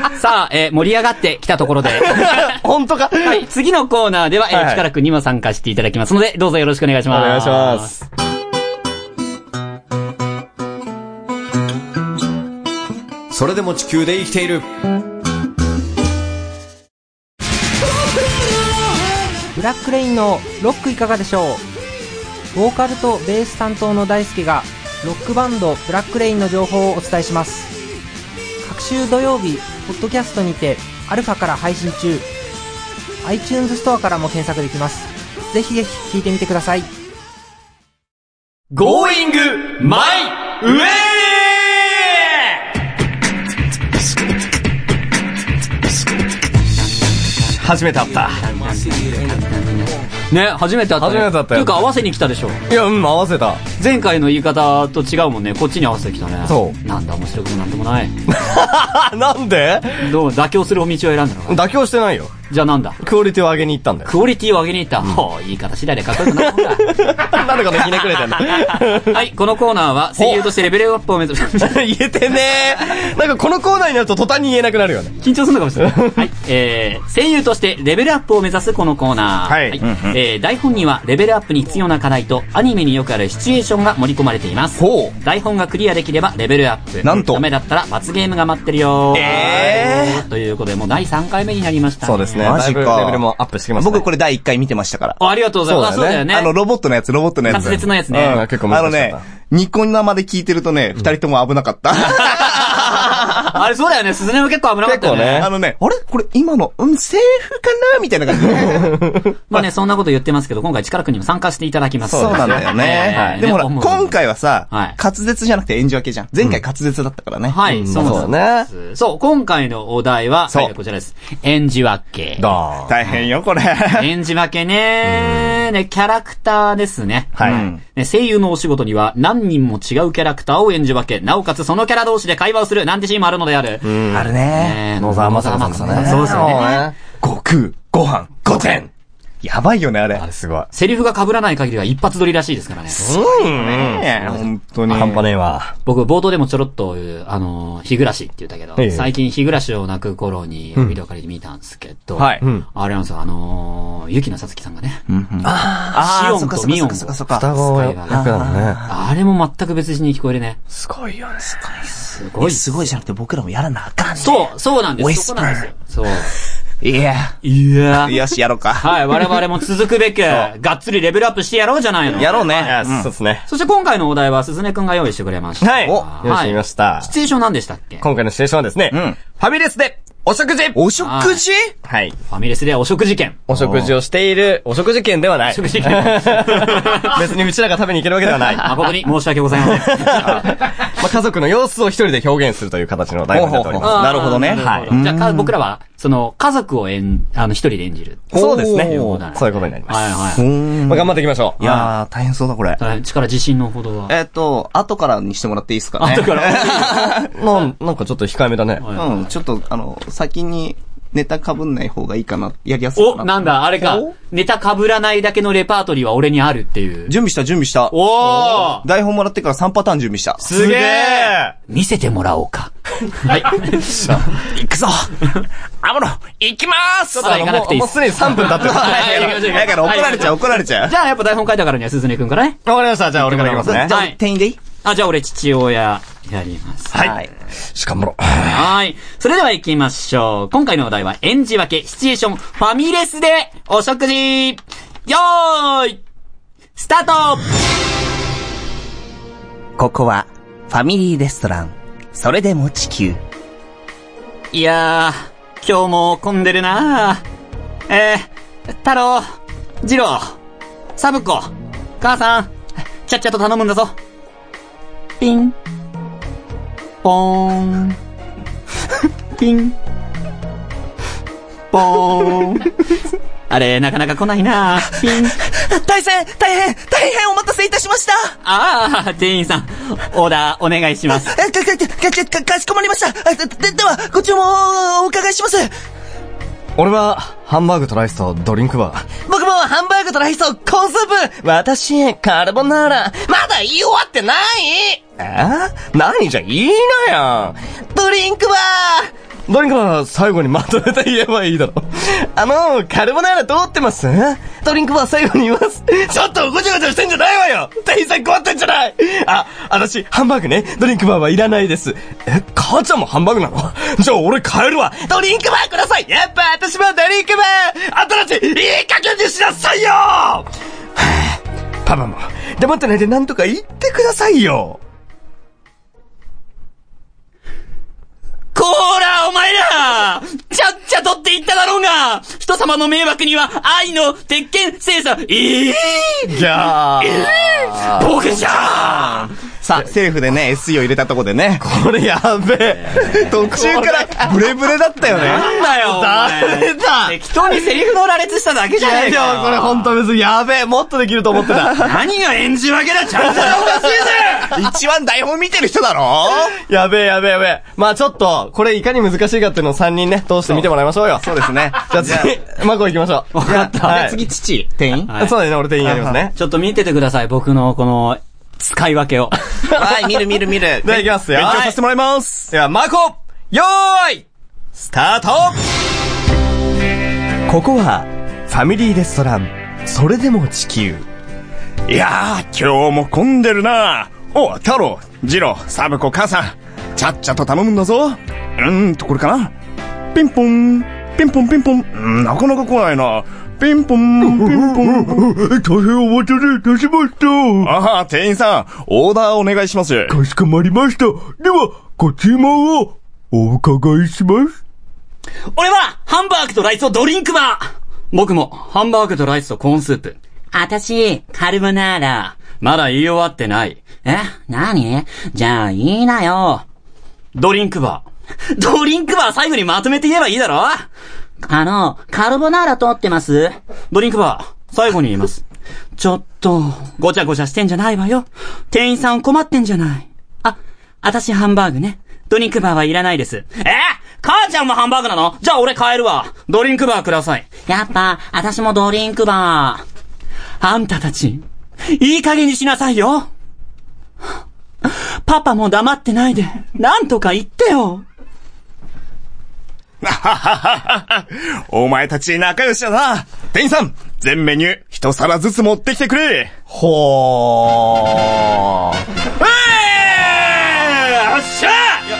[0.20, 1.90] さあ、えー盛り上がってきたところで。
[2.62, 3.10] 本当か？
[3.12, 7.24] はい、次のコーナーでは、えー、はくんにも参加していただきますので、どうぞよろしくお願いします。
[7.24, 8.09] お願いします。
[13.40, 14.60] それでも地球で生きている。
[19.56, 21.56] ブラックレインのロックいかがでしょ
[22.54, 22.58] う？
[22.58, 24.62] ボーカルとベース担当の大輔が
[25.06, 27.64] ロックバンドブラックレインの情報をお伝えします。
[28.68, 29.56] 各週土曜日
[29.86, 30.76] ポッドキャストにて
[31.08, 32.18] アルファから配信中。
[33.26, 35.02] iTunes ストアからも検索できます。
[35.54, 36.82] ぜひぜひ聞いてみてください。
[38.70, 39.32] Going
[39.80, 39.98] My
[40.60, 41.09] Way!
[47.70, 48.28] 初めて会った。
[50.32, 51.18] ね、初めて会った、ね。
[51.20, 52.48] 初めて会ったよというか合わせに来たでしょ。
[52.68, 53.54] いや、うん、合わせた。
[53.82, 55.54] 前回の言い方と違うもんね。
[55.54, 56.44] こっちに合わせてきたね。
[56.46, 58.08] そうなんだ面白くもなんともない。
[59.16, 59.80] なんで？
[60.12, 61.64] どう、妥協するお道を選んだのか。
[61.64, 62.26] 妥協してないよ。
[62.52, 62.92] じゃあなんだ？
[63.04, 64.10] クオリティを上げに行ったんだよ。
[64.10, 65.00] クオリティを上げに行った。
[65.02, 66.76] ほう、言い方次第でかっこよくなるもんだ。
[67.56, 68.38] なんひねくれてんだ
[69.12, 71.44] はい、このコーナーは声優としてレベルアップを目指す。
[71.74, 73.18] 言えてねー。
[73.18, 75.10] なんかこのコーナーになると途端に言えなくなるよね。
[75.22, 75.92] 緊張するのかもしれない。
[75.92, 76.30] はい。
[76.48, 79.50] えー、声優としてレベルアップを目指すこのコーナー。
[79.50, 79.80] はい
[80.14, 84.80] えー、台本にはレベルアップに必要な課題とアニメによくあるシチュエーションが盛り込まれています。
[84.80, 87.04] ほ台本がクリアできればレベルアップ。
[87.04, 89.14] なんとダメだったら罰ゲームが待ってるよ。
[89.18, 92.48] えということで、もう第3回目になりました、そうですね。
[92.48, 93.94] マジかレベルもアップしてきました、ね。
[93.94, 95.16] 僕これ第1回見てましたから。
[95.18, 95.94] あありがとうございます。
[95.96, 96.34] そうだよねね。
[96.34, 97.64] あの、ロボットのやつ、ロボットのやつ。
[97.64, 98.46] 滑舌のやつうんね。
[98.48, 101.92] 結構あの難しかったね、ニコ生で聞いてるとね、二人とも危なかった。
[103.62, 104.14] あれそうだよね。
[104.14, 105.24] 鈴音も結構危なかったよね。
[105.24, 109.36] ねあのね、あれこれ今の、うん、セーフかなみたいな感じで。
[109.50, 112.18] まあね、そんなこと言ってますけど、今回力くんにも参加していただきます。
[112.18, 113.14] そうなんだよね。
[113.16, 116.28] はいでもほら、ね今回はさ、はい滑舌じゃなくて演じ分けじゃん。
[116.34, 117.48] 前回滑舌だったからね。
[117.48, 118.62] はい、そうそうなだね。
[118.62, 118.96] んです。
[118.96, 121.14] そう、今回のお題は、そうはい、こちらです。
[121.42, 122.38] 演じ分け。
[122.40, 122.88] だーん。
[122.88, 123.62] 大変よ、これ。
[124.02, 127.28] 演じ分けねね、キャラクターですね。
[127.34, 127.52] はい。
[127.52, 133.80] うんね、声優のお仕事には何人も違うキャラクターを演じ分け、なおかつそのキャラ同士で会話をするなんてシーンもあるのである。
[133.82, 134.16] うん。
[134.16, 134.98] あるね。
[134.98, 136.06] ね野沢雅子さんね。
[136.08, 136.54] そうですよね。
[136.60, 136.94] ね。
[137.22, 138.90] 悟空、ご飯、5点。
[139.42, 140.16] やばいよね、あれ。
[140.16, 140.64] あれすごい。
[140.70, 142.90] セリフが被らない限りは一発撮りらしいですからね。
[143.42, 143.66] うん。
[143.66, 144.94] ねえ、本当に。
[144.94, 145.76] 半端ねえわ。
[145.84, 152.66] 僕、冒頭でもちょろっと、あの、日暮らしって言ったけど、ええ最近日暮らしを泣く頃にビデオ借りて見たんですけど、はいうん。
[152.74, 157.36] あれなんですよ、あのー、ゆきのさつきさんがね、うんうんあシオンとミオンそっかそっか。
[157.36, 158.74] 双子役なね。
[158.76, 160.58] あれも全く別人に聞こえるね。
[160.68, 161.40] すごいよね。
[161.40, 162.50] すごい。
[162.50, 164.16] すごいじゃなくて僕らもやらなあかんね。
[164.16, 165.06] そう、そうなんです。
[165.06, 165.72] ウィスパーそこなんですよ。
[165.86, 166.06] そう。
[166.82, 167.14] いや。
[167.42, 168.72] いやよし、やろうか。
[168.72, 172.20] はい、我々も続くべく、がっつりレベルアップしてやろうじゃないの。
[172.20, 172.64] やろうね。
[173.02, 173.42] そうですね。
[173.46, 175.70] そして今回のお題は、鈴音くんが用意してくれました。
[175.70, 175.88] はい。
[175.90, 177.10] お用意してみましたシ。
[177.10, 177.96] チュエーション何でしたっけ？
[177.98, 181.50] 今回のシチュエーションはですね、うんファミレスでお食事お食事？
[181.82, 182.10] はい。
[182.10, 183.38] ファミレスでお食事券。
[183.48, 185.54] お食事をしている、お食事券ではない。
[185.54, 185.90] 食事券。
[187.18, 188.56] 別にうちらが食べに行けるわけではない。
[188.56, 189.96] ま誠に申し訳ございません。
[191.06, 198.18] あ、家族の様子を一人で表現するという形の台本になっておりほうほうまなるほどねあーなるほどじゃあか、僕らは、その、家族を演、あの、一人で演じる。
[198.32, 198.40] す。
[198.40, 198.84] そうですね。
[198.84, 198.96] そうい
[199.50, 199.96] うことになります。
[199.96, 200.44] はいはうい。
[200.44, 201.62] んまあ、頑張っていきましょう。
[201.62, 202.76] いやー、大変そうだ、これ。
[202.78, 204.08] 大変力自信のほどは。
[204.10, 206.14] えっと、後からにしてもらっていいですかね。
[206.14, 206.42] 後から
[207.44, 208.80] なん、なんかちょっと控えめだね。
[208.82, 210.76] はいうん、ちょっと、あの、先に
[211.12, 212.52] ネタ被んない方がいいかな。
[212.64, 213.24] やりやすいかお、な。
[213.24, 214.14] なんだ、あれかお？
[214.30, 217.08] ネタ被らないだけのレパートリーは俺にあるっていう。
[217.08, 217.90] 準備した、準備した。
[217.92, 220.36] おー台本もらってから3パターン準備した。
[220.38, 222.70] すげえ見せてもらおうか。
[223.26, 223.42] はい。
[224.62, 224.86] 行くぞ
[225.82, 228.74] アムロ、行きまーすちょっと行かなくていいっすもうすでに3分経ってる。
[229.54, 230.90] だから怒られちゃう、怒られちゃう。
[230.90, 232.58] じゃあやっぱ台本書いたからには鈴音くんからね。
[232.66, 233.10] わかりました。
[233.10, 233.86] じゃあ俺からいきますね。
[233.88, 234.58] じゃあはい、店員でいい？
[234.84, 236.96] あ、じゃあ俺父親やります。
[236.96, 237.30] はい。
[237.74, 238.96] しかも、はい。
[239.18, 240.50] それでは行きましょう。
[240.50, 246.04] 今回のお題は演じ分け、シチュエーション、ファミレスでお食事よーい
[246.74, 247.38] スタート
[249.76, 250.26] ここは、
[250.68, 251.70] ファミリーレストラン。
[252.12, 253.14] それでも地球。
[254.52, 259.22] いやー、今日も混んでるなーえー、太郎、
[259.86, 260.20] 次郎、
[260.96, 261.40] サブコ、
[262.00, 262.50] 母さん、
[263.06, 263.88] ちゃっちゃと頼むんだぞ。
[265.18, 265.54] ピン、
[267.02, 267.96] ポーン、
[269.38, 269.72] ピン、
[271.72, 272.60] ポーン。
[273.48, 274.80] あれ、なかなか来ないな。
[275.00, 275.24] ピン。
[275.86, 278.12] 大変大変大変お待たせいたしました。
[278.44, 279.68] ああ、店員さん、
[280.14, 281.30] オーダーお願いします。
[281.40, 283.12] え、か、か、か、か、かしこまりました。
[283.46, 285.56] ででは、ご注文をお伺いします
[286.76, 289.28] 俺は、ハンバーグとライスとドリンクバー。
[289.28, 291.48] 僕もハンバーグとライスとコーンスープ。
[291.48, 293.12] 私、カルボナーラ。
[293.28, 294.36] まだ言い終わってない？
[295.18, 295.18] え？
[295.92, 296.70] 何じゃいい
[297.08, 297.12] な
[297.48, 297.54] よ
[297.94, 299.52] ドリンクバー。
[299.52, 301.72] ドリンクバー最後にまとめて言えばいいだろ。
[302.36, 304.06] あの、カルボナーラ通ってます？
[304.64, 305.82] ドリンクバー最後に言います。
[306.10, 307.70] ちょっとごちゃごちゃしてんじゃないわよ。
[307.84, 308.94] 店員さん困ってんじゃない。
[309.26, 311.94] あ、私、ハンバーグね、ドリンクバーはいらないです。
[312.26, 313.72] え、母ちゃんもハンバーグなの？
[313.98, 314.92] じゃあ俺帰るわ。
[315.08, 316.06] ドリンクバーください。
[316.08, 318.00] やっぱ私もドリンクバー。
[318.00, 318.40] あんたたち、いい
[318.86, 319.88] 加減にしなさいよ。
[319.90, 321.84] はぁ。
[321.84, 322.16] パパも、
[322.60, 324.78] 黙ってないで何とか言ってくださいよ。
[328.54, 335.74] こーら、お前らちゃっちゃとって言っただろうが人様の迷惑には愛の鉄拳精査、ええ
[336.28, 339.28] ギャー僕じゃ
[339.60, 341.60] さあ、セーフでね、SE を入れたとこでね。
[341.84, 345.28] これやべえ途中からブレブレだったよね。
[345.28, 349.42] なんだよ、お前ダメだ適当にセリフの羅列しただけじゃねえいや、かよ。
[349.44, 351.74] これほんと別にやべえ、もっとできると思ってた。
[351.88, 356.28] 何が演じ分けだちゃんとおかしいぜ一番台本見てる人だろ？
[356.70, 357.62] やべえやべえやべえ。
[357.76, 361.20] まあちょっと、これいかに難しいかっていうのを3人ね、通して見てもらいましょうよ。
[361.22, 361.70] そうですね。
[361.92, 363.38] じゃあ次、マコ行きましょう。
[363.38, 363.86] わかった。
[363.86, 364.10] はい。
[364.10, 365.06] 次、父、店員？
[365.06, 366.32] はいそうだね、俺店員やりますね。
[366.34, 368.16] ちょっと見ててください、僕のこの、
[368.60, 369.30] 使い分けを。
[369.30, 370.82] はい、見る見る見る。
[370.84, 371.38] では行きますよ。
[371.38, 372.52] 勉強させてもらいます。
[372.52, 372.96] では、マコ
[373.50, 374.26] よーい
[374.72, 375.28] スタート
[377.50, 378.04] ここは、
[378.46, 379.48] ファミリーレストラン、
[379.86, 380.96] それでも地球。
[381.88, 386.44] いやー、今日も混んでるなお、太郎、ジロ、サブコ、母さん。
[386.96, 388.08] ちゃっちゃと頼むんだぞ。
[388.08, 389.50] うーんと、これかな
[390.14, 390.84] ピンポン、
[391.16, 391.80] ピンポンピンポン。
[391.80, 393.24] うん、なかなか来ないな。
[393.60, 395.34] ピンポン、ピンポン。
[395.60, 397.28] 大変お待たせいたしました。
[397.70, 400.06] ああ、店員さん、オーダーお願いします。
[400.06, 401.04] かしこまりました。
[401.42, 402.96] では、ご注文を
[403.30, 404.64] お伺いします。
[405.56, 407.70] 俺は、ハンバーグとライスとドリンクバー
[408.12, 410.16] 僕も、ハンバーグとライスとコーンスープ。
[410.52, 412.36] あたし、カルボナーラ。
[412.60, 413.82] まだ言い終わってない。
[414.04, 414.16] え？
[414.48, 415.04] 何？
[415.34, 416.62] じゃあ、いいなよ。
[417.34, 418.60] ドリンクバー。
[418.60, 420.62] ドリンクバー最後にまとめて言えばいいだろ？
[421.48, 423.50] あの、カルボナーラ通ってます？
[423.92, 425.44] ドリンクバー、最後に言います。
[425.96, 426.62] ちょっと、
[426.98, 428.24] ごちゃごちゃしてんじゃないわよ。
[428.70, 430.08] 店員さん困ってんじゃない。
[430.42, 430.56] あ、
[431.00, 432.00] あたしハンバーグね。
[432.28, 433.44] ドリンクバーはいらないです。
[433.58, 433.64] え？
[434.22, 435.36] 母ちゃんもハンバーグなの？
[435.40, 436.26] じゃあ俺買えるわ。
[436.48, 437.46] ドリンクバーください。
[437.66, 440.66] やっぱ、あたしもドリンクバー。
[440.66, 441.42] あんたたち、
[442.00, 443.28] いい加減にしなさいよ。
[445.26, 448.04] パパも黙ってないで、なんとか言ってよ。
[451.68, 453.26] お前たち仲良しだな。
[453.52, 456.50] 店員さん、全メニュー一皿ずつ持ってきてくれ。
[456.64, 459.00] ほー。
[459.44, 461.70] えー、よっしゃ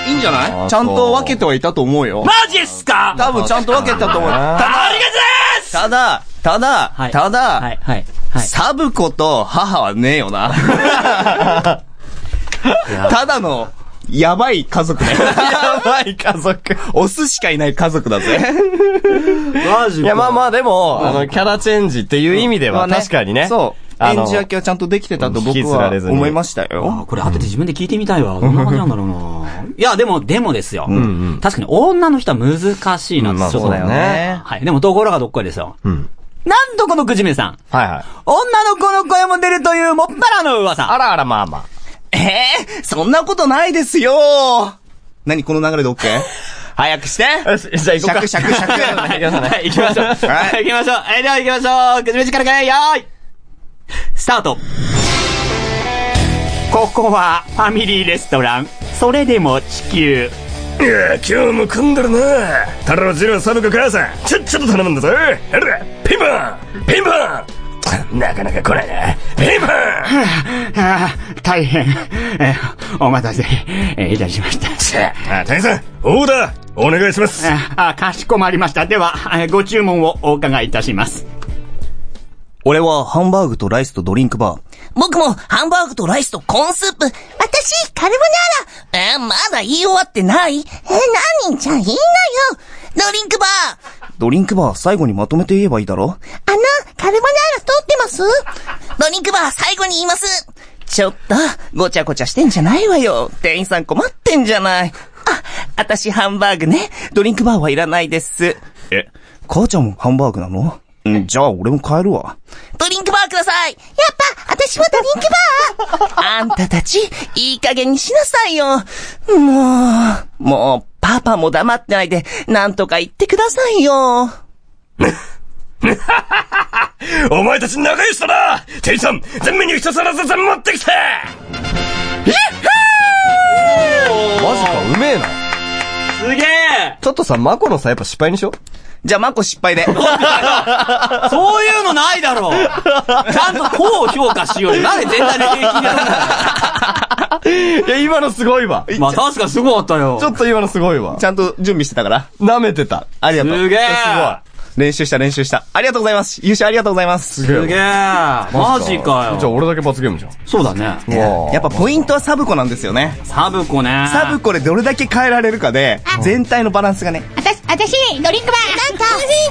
[0.06, 0.68] いいんじゃない？
[0.68, 2.24] ちゃんと分けてはいたと思うよ。
[2.24, 3.14] マジっすか？
[3.16, 4.30] 多分ちゃんと分けたと思う。
[4.30, 5.00] たあだ、りがとうござい
[5.60, 8.42] ますただ、ただ、はいただ、はい、はい、はい。
[8.46, 10.52] サブ子と母はねえよな。
[13.10, 13.68] ただの、
[14.12, 15.18] やばい家族だよ。
[15.18, 16.76] やばい家族。
[16.94, 18.38] オスしかいない家族だぜ。
[19.70, 23.46] マジいや、まあまあでも、あの、キャラチェンジっていう意味では確かにね。
[23.48, 23.90] そう。
[24.02, 27.04] あの演じ分けはちゃんとできてたと僕は思いましたあよ。
[27.06, 28.40] これ後で自分で聞いてみたいわ。
[28.40, 29.64] どんな感じなんだろうな。
[29.76, 30.88] いや、でも、でもですよ。
[31.42, 34.64] 確かに女の人は難しいなって、そうだよねはい。
[34.64, 35.76] でも、ところがどっこいですよ。
[35.86, 36.08] ん
[36.46, 37.58] なんとこのくじめさん。
[37.70, 38.04] はいはい。
[38.24, 40.90] 女の子の声も出るというもっぱらの噂。
[40.90, 41.79] あらあら、まあまあ。
[42.12, 44.12] ええそんなことないですよ
[45.24, 46.20] 何この流れで OK?
[46.76, 47.24] 早くして
[47.76, 48.26] じゃあ行こうか。
[48.26, 50.04] シャクシャクシャクはい、行きましょう。
[50.06, 50.96] はいはい、行きましょう。
[50.96, 52.04] はい、では行きましょう。
[52.04, 53.04] くじめ力かえ、よーい
[54.14, 54.56] スタート
[56.72, 58.68] ここはファミリーレストラン。
[58.98, 60.30] それでも地球。
[60.80, 62.64] いや、今日も混んでるな。
[62.80, 65.08] 太郎次郎サブ子母さん、ちょっちょっと頼むんだぞ。
[65.08, 67.59] ほら、ピンポンピンポン
[68.12, 69.14] なかなか来ないな。
[69.36, 69.70] ピンポン
[70.82, 71.86] あー大変、
[72.38, 73.44] えーお待たせ、
[73.96, 74.68] えーいたしました。
[74.80, 77.46] さあ、店員さん、オーダー、お願いします。
[77.76, 78.86] あ、かしこまりました。
[78.86, 81.26] では、えーご注文をお伺いいたします。
[82.64, 84.60] 俺はハンバーグとライスとドリンクバー。
[84.94, 87.06] 僕もハンバーグとライスとコーンスープ。
[87.06, 88.18] 私、カルボ
[88.92, 89.14] ナーラ。
[89.14, 90.58] えーまだ言い終わってない？
[90.58, 90.64] えー、
[91.48, 91.96] 何じゃあいいのよ。
[92.96, 94.12] ドリンクバー。
[94.18, 96.04] ドリンクバー最後にまとめて言えばいいだろ？
[96.04, 96.18] あの、
[96.96, 98.22] カルボナーラ通ってます？
[98.98, 100.46] ドリンクバー最後に言います。
[100.86, 101.36] ちょっと、
[101.74, 103.30] ごちゃごちゃしてんじゃないわよ。
[103.42, 104.92] 店員さん困ってんじゃない。
[104.92, 105.42] あ、
[105.76, 106.90] 私ハンバーグね。
[107.12, 108.56] ドリンクバーはいらないです。
[108.90, 109.06] え、
[109.48, 110.80] 母ちゃんもハンバーグなの？
[111.08, 112.36] んじゃあ俺も帰るわ。
[112.76, 116.98] ドリンクバーくださいやっぱ、私もドリンクバー あんたたち、
[117.36, 118.82] いい加減にしなさいよ
[119.28, 124.30] もう、もう、パパも黙ってないで、なんとか言ってくださいよ
[127.32, 130.92] お前たち仲良しだな店員さん、全メニュー一皿ずつ持ってきて
[132.22, 132.32] マ
[134.56, 135.26] ジか、うめえな。
[136.20, 138.52] すげえちょっとさ、マコのさ、やっぱ失敗にしよ
[139.04, 139.86] じゃあマコ失敗で。
[139.90, 142.52] そういうのないだろう
[143.32, 144.82] ちゃんとこう評価しようよ。
[144.82, 147.29] なんで全体で平均でやるんだう。
[147.44, 148.84] いや、今のすごいわ。
[148.88, 150.18] よまあ確かにすごかったよ。
[150.20, 151.16] ちょっと今のすごいわ。
[151.18, 152.28] ちゃんと準備してたから。
[152.40, 153.06] 舐めてた。
[153.20, 153.54] ありがとう。
[153.54, 153.80] すげえ
[154.76, 155.64] 練習した練習した。
[155.72, 156.40] ありがとうございます。
[156.44, 157.44] 優勝ありがとうございます。
[157.44, 159.36] すげえマジかよ。
[159.38, 160.30] じゃあ俺だけ罰ゲームじゃん。
[160.46, 160.84] そうだね。
[161.52, 163.18] やっぱポイントはサブコなんですよね。
[163.24, 164.08] サブコね。
[164.12, 167.24] サブコでどれだけ変えられるかで、全体のバランスがね。
[167.36, 169.50] あたし、あたし、ドリンクバーなんか、なんかこれで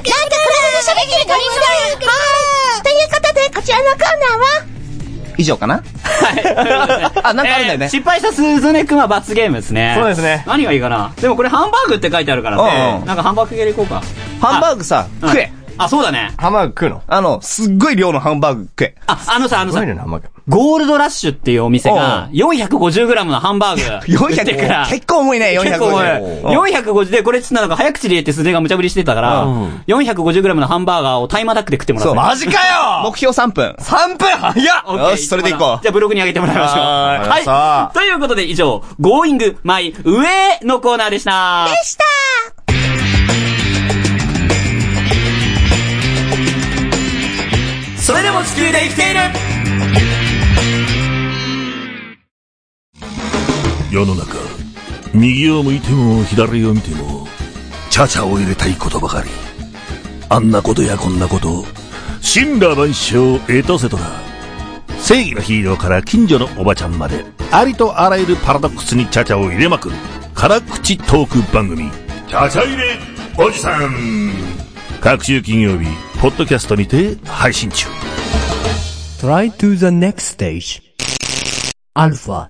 [0.88, 1.50] 喋ってるドリン
[2.00, 4.79] クバーということで、こちらのコーナーは、
[5.40, 5.82] 以上かな？
[7.24, 7.86] あ、なんかあるんだよね。
[7.86, 9.96] えー失敗したスズネ君は罰ゲームですね。
[9.98, 11.12] そうですね何がいいかな？
[11.20, 13.04] でもこれハンバーグって書いてあるからうんねう。
[13.06, 14.02] んなんかハンバーグ系でいこうか。
[14.42, 15.52] ハンバーグさ、うん食え。
[15.80, 16.34] あ、そうだね。
[16.38, 17.02] ハンバーグ食うの？
[17.08, 18.96] あの、すっごい量のハンバーグ食え。
[19.08, 19.84] あ、あのさ、あのさ。
[20.48, 24.26] ゴールドラッシュっていうお店が、450g のハンバーグ。
[24.28, 26.42] 売ってから400、結構重いね、結構450。
[26.82, 29.46] 450で、これつったのが早口で言ってスネが無茶ぶりしてたから、
[29.86, 32.22] 450g のハンバーガーをタイマーダックで食ってもらそうった。
[32.24, 33.76] マジかよ目標3分。
[33.80, 36.80] !3 分早っよしそれでいこうじゃあブログに上げてもらいましょう。
[36.80, 41.68] はーいということで以上、Going My Way のコーナーでした。
[41.70, 42.04] でした
[48.10, 49.20] それでも地球で生きている
[53.92, 54.34] 世の中、
[55.14, 57.28] 右を向いても左を見ても、
[57.92, 59.30] チャチャを入れたいことばかり。
[60.28, 61.66] あんなことやこんなこと、
[62.24, 64.04] 神羅万象エトセトラ。
[65.00, 69.96] 正義のヒーローから近所のおばちゃんまで、ありとあらゆるパラドックスにチャチャを入れまくる、
[70.34, 71.92] 辛口トーク番組、
[72.28, 72.98] チャチャ入れ
[73.38, 74.34] おじさん。
[75.00, 75.86] 各週金曜日、
[76.22, 77.88] ポッドキャストにて配信中。
[79.22, 80.82] Try to the next stage.
[81.96, 82.50] Alpha.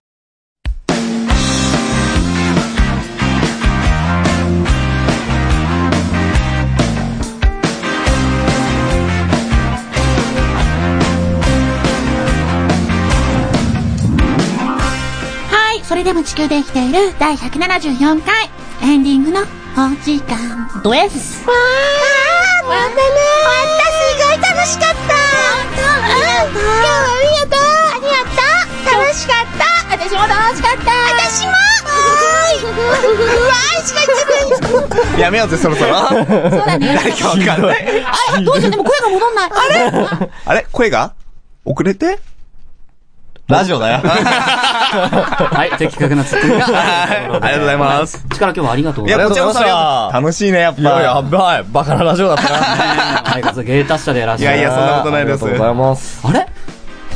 [15.51, 18.49] はい、それでも地球で生きている第174回、
[18.81, 19.43] エンディングのお
[20.03, 21.47] 時間です。
[21.47, 22.08] わー、
[22.69, 23.49] またねー。
[23.49, 25.17] またすごい楽しかった。
[25.49, 26.61] 本当ありがとう。
[26.61, 27.65] 今日はありがとう。
[27.89, 28.45] ありがと
[28.95, 29.01] う。
[29.01, 29.65] 楽しかった。
[29.91, 30.91] 私も楽しかった。
[31.17, 32.65] 私もわーい。
[32.65, 35.19] わーいしか言ってない。
[35.19, 36.07] やめようぜ、そろそろ。
[36.07, 36.95] そうだね。
[37.03, 38.05] 誰かわかんない。
[38.33, 39.49] あれどうしよう、でも声が戻んない。
[39.51, 40.29] あれ？
[40.45, 40.65] あれ？
[40.71, 41.13] 声が？
[41.65, 42.19] 遅れて？
[43.49, 43.97] ラジオだよ。
[44.05, 46.65] はい、的確なツッコミが。
[46.69, 48.23] ありがとうございます。
[48.31, 49.41] 力今日はありがとうごいや、ざいます。
[49.41, 50.81] こちらこそ楽しいね、やっぱ。
[50.81, 51.63] いや、やばい。
[51.71, 52.57] バカなラジオだったな。
[53.25, 54.57] はい、かつ芸達者でいらっしゃる。
[54.57, 55.43] いやいや、そんなことないです。
[55.43, 56.21] ありがとうございます。
[56.23, 56.47] あれ？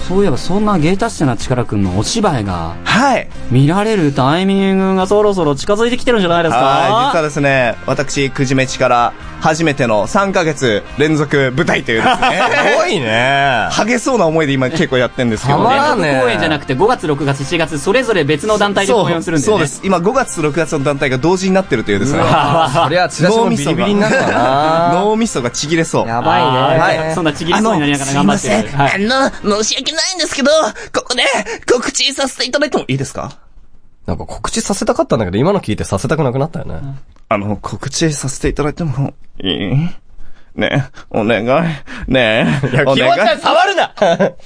[0.07, 3.29] そういえばそんな芸達者な力くんのお芝居がはい。
[3.51, 6.59] 見られるタイミングがそろそろ近づいてきてるんじゃないですか？
[6.61, 9.13] はい、実はですね、私、くじめちから
[9.43, 12.41] 初めての3ヶ月連続舞台というですね。
[12.71, 13.67] すごいね。
[13.71, 15.81] ハゲそうな思いで今結構やってんですけどたま連
[16.13, 19.57] 続公演じゃなくて5月、6月、7月、それぞれ別の団体で公演をするんだよね。
[19.57, 19.81] そうです。
[19.83, 22.19] 今5月と6月の団体が同時になってるというですね。
[22.73, 24.91] そりゃ、チラシもビリビリになるわな。
[25.03, 26.07] 脳みそがちぎれそう。
[26.07, 26.49] やばいね。
[26.79, 28.77] はいそんなちぎりそうになりながら頑張ってる。
[28.77, 28.91] はい。
[28.95, 28.97] あ
[29.43, 30.51] の、申し訳ないんですけど、
[30.93, 31.23] ここで
[31.69, 33.31] 告知させていただいてもいいですか？
[34.05, 36.79] なんか告知させたかったんだけど、今の聞いてさせたくなくなったよね。
[37.29, 39.89] あの、告知させていただいてもいい？
[40.55, 40.69] ね？
[40.71, 41.47] え、お願い？
[42.11, 42.59] ね？
[42.63, 42.67] え。
[42.69, 43.93] いや、お願気持ちは触るな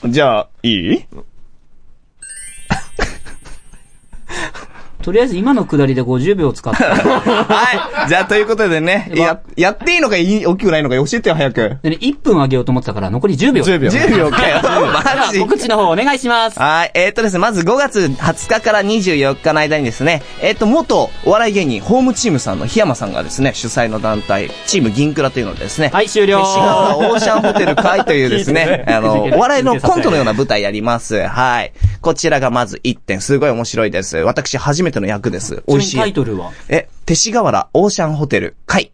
[0.05, 1.05] じゃあ、いい？
[5.01, 6.83] とりあえず今のくだりで50秒使った。
[6.95, 8.09] はい。
[8.09, 11.77] じゃあ、ということでね、や、やっていいのかいい、大きくないのか教えてよ、早く。
[11.83, 13.63] でね、1分あげようと思ってたから、残り10秒。
[13.63, 13.89] 10秒。
[13.89, 14.61] 10秒かよ。
[15.17, 16.59] マジ告知の方お願いします。
[16.59, 16.91] はい。
[16.93, 26.39] えーっとですね、まず5月20日から24日の間にですね、えーっと、元お笑い芸人、ホームチームさんの檜山さんがですね、主催の団体、チーム銀クラというのでですね、はい、終了。
[26.39, 31.27] 勅使川オーシャンホテル会というですね、 あの、お笑いのコントのような舞台やります。
[31.27, 31.73] はい。
[32.01, 34.17] こちらがまず1点、すごい面白いです。
[34.17, 35.63] 私初めての役です。
[35.67, 35.97] 美味しい。
[35.97, 36.51] タイトルは？
[36.69, 38.91] え、勅使河原オーシャンホテル会。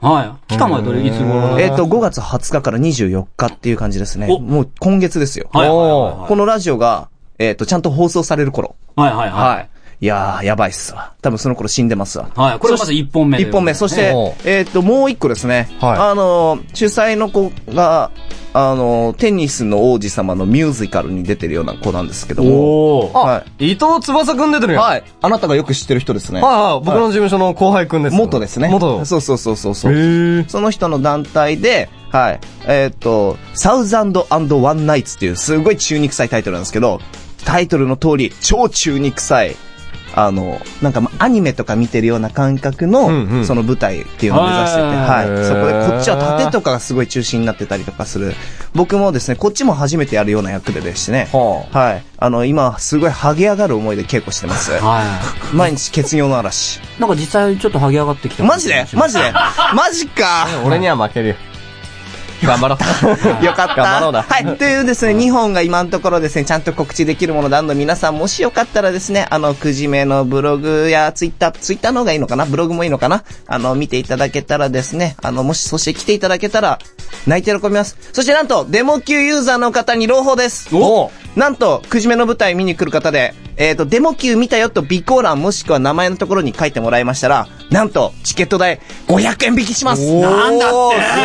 [0.00, 0.52] はい。
[0.52, 1.58] 期間はどれ、いつ頃？
[1.58, 4.26] えっ、と、5月20日から24日っていう感じですね。
[4.30, 5.48] おもう今月ですよ。
[5.52, 8.76] はいはいはいはいこのラジオが、えっ、と、ちゃんと放送される頃。
[8.96, 9.56] はいはいはい。
[9.56, 9.70] はい。
[10.00, 11.14] いやー、やばいっすわ。
[11.22, 12.28] 多分その頃死んでますわ。
[12.34, 12.58] はい。
[12.58, 13.40] これがまず1本目。
[13.40, 13.74] 一本目。
[13.74, 15.68] そしてえっ、と、もう一個ですね。
[15.80, 18.10] はいあのー、主催の子が、
[18.52, 23.04] あのー、テニスの王子様のミュージカルに出てるような子なんですけども。
[23.04, 23.18] おー。
[23.18, 24.76] は伊藤翼くん出てるい。
[24.76, 24.82] よ。
[24.82, 25.00] はい。
[25.00, 25.10] はい。
[25.22, 26.40] あなたがよく知ってる人ですね。
[26.40, 28.16] はい僕の事務所の後輩くんです。
[28.16, 28.68] 元ですね。
[28.68, 29.04] 元。
[29.04, 29.92] そうそうそうそうそう。
[29.92, 32.40] へーその人の団体で、はい。
[32.66, 37.00] えっ、と、サウザンドワンナイツっていうすごい中に臭いタイトルなんですけど、
[37.44, 39.56] タイトルの通り、超中に臭い、
[40.16, 45.44] あの、なんかまアニメとか見てるような感覚の、うんうんその舞台っていうのを目指してて、はい。
[45.44, 48.34] そこでこっちは盾とかがすごい中心になってたりとかする。
[48.74, 51.28] 僕もですね、こっちも初めてやるような役ででしてね。
[51.32, 52.04] ははい。
[52.18, 54.72] あの、今、すごい剥げ上がる思いで稽古してます。
[54.72, 55.02] は
[55.52, 56.76] 毎日血尿の嵐。
[56.76, 57.00] い。
[57.00, 58.44] なんか実際ちょっと剥げ上がってきた。
[58.44, 58.86] マジで？
[58.94, 59.32] マジで？
[59.74, 61.34] マジか俺には負けるよ。
[62.44, 62.78] 頑張ろう。
[63.44, 63.74] よかった。
[63.76, 64.56] 頑張ろうなはい。
[64.56, 76.78] というですね、2本が今のところですね、ちゃんと告知できるものであるので皆さんもしよかったらですね、あの、くじめのブログやツイッター、ツイッターの方がいいのかなブログもいいのかなあの、見ていただけたらですね、あの、もし、そして来ていただけたら、
[77.26, 77.96] 泣いて喜びます。
[78.12, 80.68] そしてなんと、デモ級ユーザーの方に朗報です。
[80.74, 90.20] おなんと、くじめの舞台見に来る方で、えっ、と、デモ級見たよと備考欄もしくは名前のところに書いてもらいましたら、なんと、チケット代500円引きします。
[90.20, 90.72] なんだっ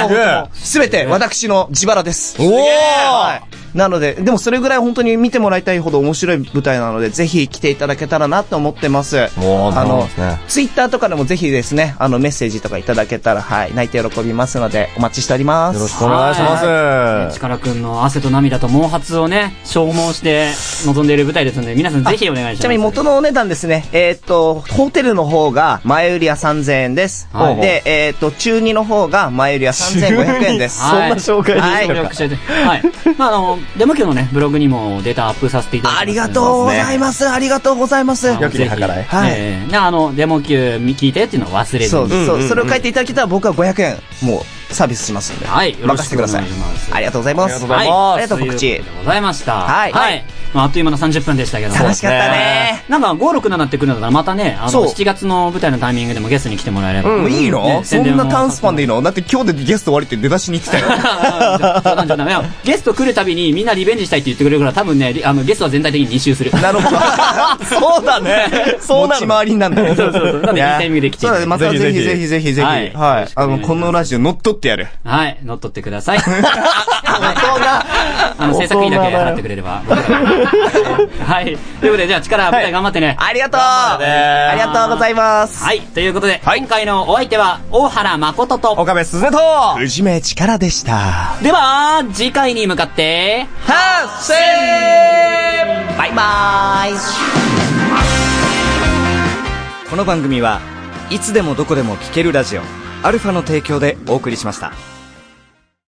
[0.07, 0.49] て。
[0.53, 2.35] すべて私の自腹です。
[2.39, 2.49] おー。
[2.51, 9.17] はいなので、でもそれぐらい本当に見てもらいたいほど面白い舞台なので、ぜひ来ていただけたらなと思ってます。
[9.37, 15.75] おーあのね、ツイッターとかでもぜひですね、あの、メッセージとかいただけたら、はい、泣いて喜びますので、お待ちしております。
[15.75, 17.35] よろしくお願いします。
[17.35, 20.49] 力くんの汗と涙と毛髪をね、消耗して
[20.85, 22.61] 臨んでいる舞台ですので、皆さんぜひお願いします。
[22.61, 27.27] ちなみに元のお値段ですね、えーっと、ホテルの方が前売りは3000円です。
[27.31, 30.81] はいで、えーっと、中2の方が前売りは3500円です。
[30.81, 32.35] はいそんな紹介ではいきるのか協力。
[32.35, 32.83] してはい。
[33.17, 37.27] まあ、あの、デモ級のね、ブログにもデータアップさせていただいてありがとうございます。
[37.29, 38.27] ありがとうございます。
[38.27, 42.25] 良きに計らいはいえー、であの、デモ級聞いてっていうのを忘れずそう、に。
[42.25, 45.47] そう、それを書いていただけたら僕は500円、もう、サービスしますんで。
[45.47, 46.89] はい、よろしくお任せてください願いします。。
[46.93, 47.55] ありがとうございます。
[47.55, 49.53] ありがとうございますはいありがとう、告知ございました。
[49.53, 50.25] はいはい。
[50.53, 51.79] まあ、あっという間の30分でしたけども。
[51.83, 52.83] 楽しかったね。
[52.89, 57.09] なんか、5、6、7ってくるのだら、またね、あの、そう7月の舞台のタイミングでもゲストに来てもらえれば。
[57.09, 57.63] もういいの？
[57.63, 59.01] ねそんな短スパンでいいの？
[59.01, 61.81] だって今日でゲスト終わりって出だしに言ってたよ。
[61.83, 66.51] そうなんじゃないいやゲスト来るたびにみんなリベンジしたいって言ってくれるから多分ね、リあのゲストは全体的に2周する。
[66.51, 66.97] なるほど。
[67.65, 68.77] そうだね。
[68.79, 69.21] そうなの。
[69.21, 69.95] 持ち回りなんだよ。
[69.95, 70.41] そうそうそう。
[70.41, 72.61] なんでいいタイミングで来ていそうだね、またぜひぜひぜひぜひぜひ。
[72.61, 73.27] ははいい。
[73.35, 74.87] あの、このラジオ乗っ取ってやる。
[75.03, 76.19] はい、乗っ取ってください。
[78.39, 79.81] あの、制作費だけ払ってくれれば。
[80.45, 81.57] はい。
[81.79, 83.15] ということで、じゃあ力、舞台頑張ってね。
[83.19, 85.63] ありがとうありがとうございます。
[85.63, 85.81] はい。
[85.81, 91.35] ということで、今回のお相手は、大原誠と、岡部すずねと、藤目力でした。
[91.41, 96.93] では、次回に向かって、はっせーバイバーイ
[99.89, 100.61] この番組は
[101.09, 102.61] いつでもどこでも聴けるラジオ
[103.03, 104.71] アルファの提供でお送りしました